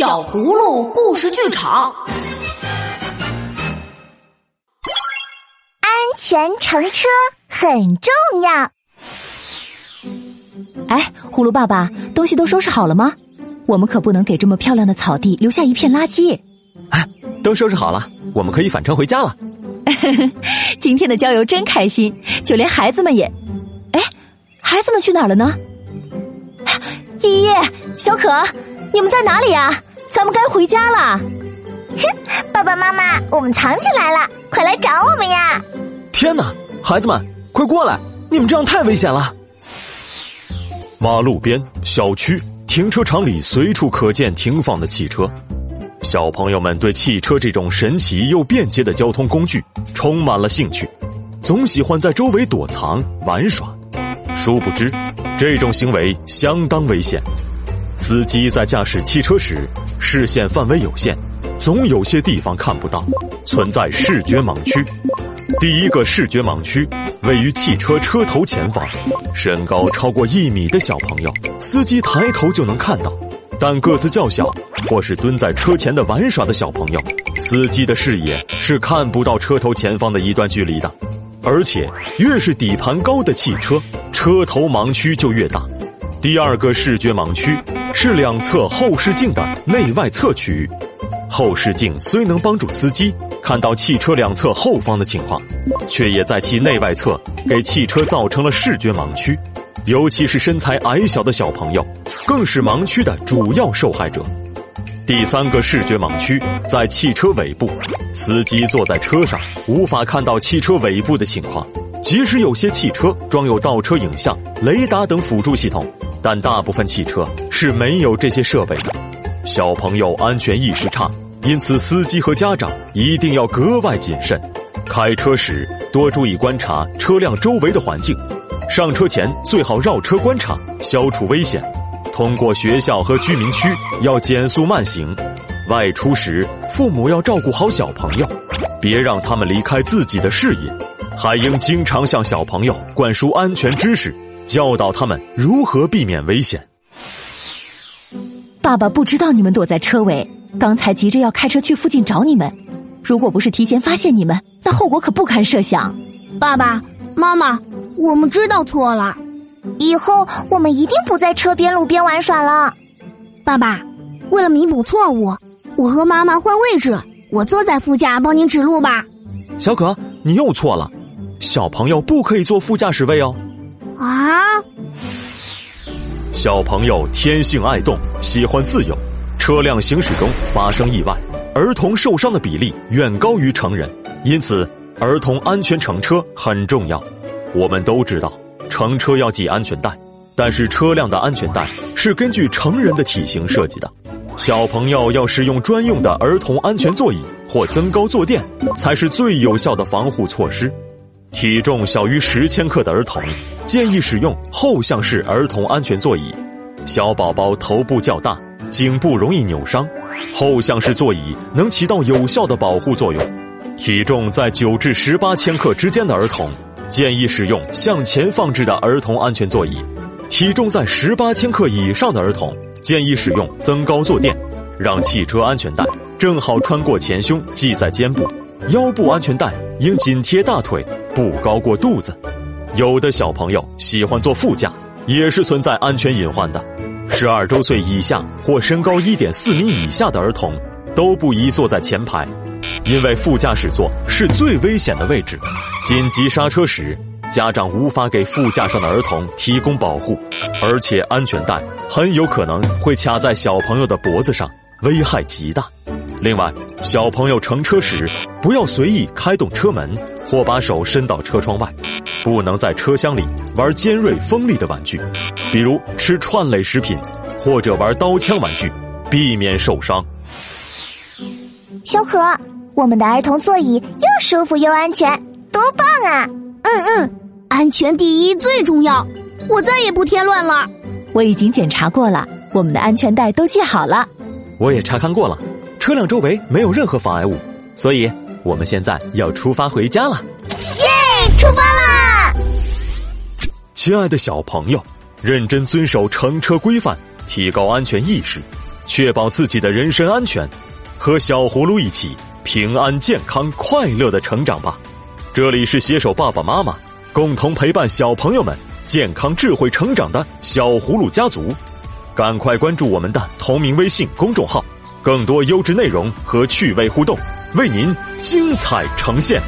[0.00, 1.94] 小葫芦故事剧场，
[5.82, 7.06] 安全乘车
[7.46, 8.50] 很重要。
[10.88, 13.12] 哎，葫芦爸爸，东西都收拾好了吗？
[13.66, 16.40] 我们可不能给这么漂亮的草地留下一片垃圾。
[16.88, 17.06] 哎，
[17.44, 19.36] 都收拾好了，我们可以返程回家了。
[20.80, 23.30] 今天的郊游真开心，就连孩子们也……
[23.92, 24.00] 哎，
[24.62, 25.52] 孩子们去哪儿了呢？
[27.20, 27.48] 依依、
[27.98, 28.30] 小可，
[28.94, 29.70] 你们在哪里呀？
[30.10, 31.18] 咱们该回家了。
[31.96, 32.02] 哼，
[32.52, 35.60] 爸爸妈妈，我们藏起来了，快来找我们呀！
[36.12, 36.52] 天哪，
[36.82, 37.98] 孩子们，快过来！
[38.30, 39.34] 你们这样太危险了。
[40.98, 45.28] 马路边、小区、停车场里随处可见停放的汽车，
[46.02, 49.64] 小朋友们对汽车这种神奇又便捷的交通工具
[49.94, 50.88] 充满了兴趣，
[51.42, 53.68] 总喜欢在周围躲藏玩耍。
[54.36, 54.92] 殊不知，
[55.38, 57.20] 这种行为相当危险。
[57.98, 59.68] 司机在驾驶汽车时，
[60.00, 61.14] 视线范围有限，
[61.58, 63.06] 总有些地方看不到，
[63.44, 64.84] 存在视觉盲区。
[65.60, 66.88] 第一个视觉盲区
[67.22, 68.84] 位于汽车车头前方，
[69.34, 73.10] 身高超过一米的小朋友，司机抬头就能看到；
[73.60, 74.50] 但个子较小
[74.88, 77.00] 或是蹲在车前的玩耍的小朋友，
[77.38, 80.90] 司机的视野是看不到车头前方的一段距离的。
[81.42, 83.80] 而且，越是底盘高的汽车，
[84.12, 85.62] 车头盲区就越大。
[86.20, 87.56] 第二个视觉盲区
[87.92, 90.68] 是两侧后视镜的内外侧区域。
[91.28, 95.40] 后视镜虽能帮助司机看到汽车两侧后方的情况，
[95.86, 99.38] 却也在其内外侧给汽车造成了视觉盲区。
[99.86, 101.86] 尤其是身材矮小的小朋友，
[102.26, 104.24] 更是盲区的主要受害者。
[105.06, 107.68] 第三个视觉盲区在汽车尾部，
[108.12, 111.66] 司机坐在车上无法看到汽车尾部的情况。
[112.02, 115.86] 即使有些汽车装有倒车影像、雷达等辅助系统。
[116.22, 118.92] 但大部分汽车是没有这些设备的，
[119.44, 121.10] 小朋友安全意识差，
[121.42, 124.40] 因此司机和家长一定要格外谨慎。
[124.86, 128.16] 开车时多注意观察车辆周围的环境，
[128.68, 131.62] 上车前最好绕车观察，消除危险。
[132.12, 133.68] 通过学校和居民区
[134.02, 135.14] 要减速慢行。
[135.68, 138.26] 外出时父母要照顾好小朋友，
[138.80, 140.72] 别让他们离开自己的视野，
[141.22, 144.14] 还应经常向小朋友灌输安全知识。
[144.46, 146.66] 教导他们如何避免危险。
[148.62, 150.26] 爸爸不知道你们躲在车尾，
[150.58, 152.50] 刚才急着要开车去附近找你们。
[153.04, 155.94] 如果不是提前发现你们，那后果可不堪设想。
[156.40, 156.80] 爸爸
[157.14, 157.58] 妈妈，
[157.98, 159.14] 我们知道错了，
[159.78, 162.72] 以后我们一定不在车边路边玩耍了。
[163.44, 163.78] 爸爸，
[164.30, 165.36] 为了弥补错误，
[165.76, 166.98] 我和妈妈换位置，
[167.30, 169.04] 我坐在副驾帮您指路吧。
[169.58, 170.90] 小可，你又错了，
[171.40, 173.34] 小朋友不可以坐副驾驶位哦。
[173.98, 174.62] 啊！
[176.32, 178.96] 小朋友天性爱动，喜欢自由，
[179.38, 181.16] 车辆行驶中发生意外，
[181.54, 183.90] 儿童受伤的比例远高于成人，
[184.22, 184.68] 因此
[185.00, 187.02] 儿童安全乘车很重要。
[187.54, 188.32] 我们都知道，
[188.68, 189.90] 乘车要系安全带，
[190.34, 193.90] 但是车辆的安全带是根据成人的体型设计的，
[194.36, 197.18] 小朋友要使用专用的儿童安全座椅
[197.48, 198.44] 或增高坐垫，
[198.76, 200.72] 才是最有效的防护措施。
[201.32, 203.22] 体重小于十千克的儿童，
[203.64, 206.34] 建议使用后向式儿童安全座椅。
[206.84, 208.38] 小宝宝头部较大，
[208.70, 209.88] 颈部容易扭伤，
[210.34, 213.40] 后向式座椅能起到有效的保护作用。
[213.76, 216.50] 体重在九至十八千克之间的儿童，
[216.88, 219.80] 建议使用向前放置的儿童安全座椅。
[220.28, 224.36] 体重在十八千克以上的儿童，建议使用增高坐垫，
[224.78, 225.86] 让汽车安全带
[226.18, 228.28] 正好穿过前胸系在肩部，
[228.70, 230.84] 腰部安全带应紧贴大腿。
[231.14, 232.16] 不高过肚子，
[232.76, 234.72] 有的小朋友喜欢坐副驾，
[235.06, 236.64] 也是存在安全隐患的。
[237.08, 240.54] 十二周岁以下或身高一点四米以下的儿童
[240.94, 242.26] 都不宜坐在前排，
[242.84, 245.38] 因为副驾驶座是最危险的位置。
[245.84, 246.96] 紧急刹车时，
[247.30, 250.16] 家长无法给副驾上的儿童提供保护，
[250.62, 254.48] 而且安全带很有可能会卡在小朋友的脖子上，
[254.82, 255.64] 危害极大。
[256.20, 258.08] 另外，小朋友乘车时
[258.42, 259.90] 不要随意开动车门
[260.24, 261.74] 或把手伸到车窗外，
[262.22, 263.24] 不能在车厢里
[263.56, 265.00] 玩尖锐锋利的玩具，
[265.50, 266.98] 比如吃串类食品
[267.38, 268.70] 或者玩刀枪玩具，
[269.10, 270.04] 避免受伤。
[271.84, 272.18] 小可，
[272.74, 275.10] 我们的儿童座椅又舒服又安全，
[275.50, 276.28] 多棒啊！
[276.62, 277.10] 嗯嗯，
[277.48, 279.06] 安全第一最重要，
[279.48, 280.68] 我再也不添乱了。
[281.12, 284.06] 我已经检查过了，我们的安全带都系好了。
[284.60, 285.38] 我也查看过了。
[285.78, 287.34] 车辆周围没有任何妨碍物，
[287.74, 288.12] 所以
[288.42, 290.22] 我们现在要出发回家了。
[290.50, 292.34] 耶，出发啦！
[293.72, 294.84] 亲爱的小朋友，
[295.22, 296.94] 认真遵守乘车规范，
[297.26, 298.38] 提高安全意识，
[298.84, 300.46] 确保自己的人身安全，
[300.98, 302.14] 和小葫芦一起
[302.44, 304.78] 平安、健康、快乐的成长吧。
[305.32, 306.76] 这里是携手爸爸妈妈，
[307.14, 308.54] 共同陪伴小朋友们
[308.84, 311.50] 健康智慧成长的小葫芦家族。
[312.14, 314.64] 赶快关注我们的同名微信公众号，
[315.02, 317.16] 更多优质内容和趣味互动，
[317.54, 319.40] 为您精彩呈现。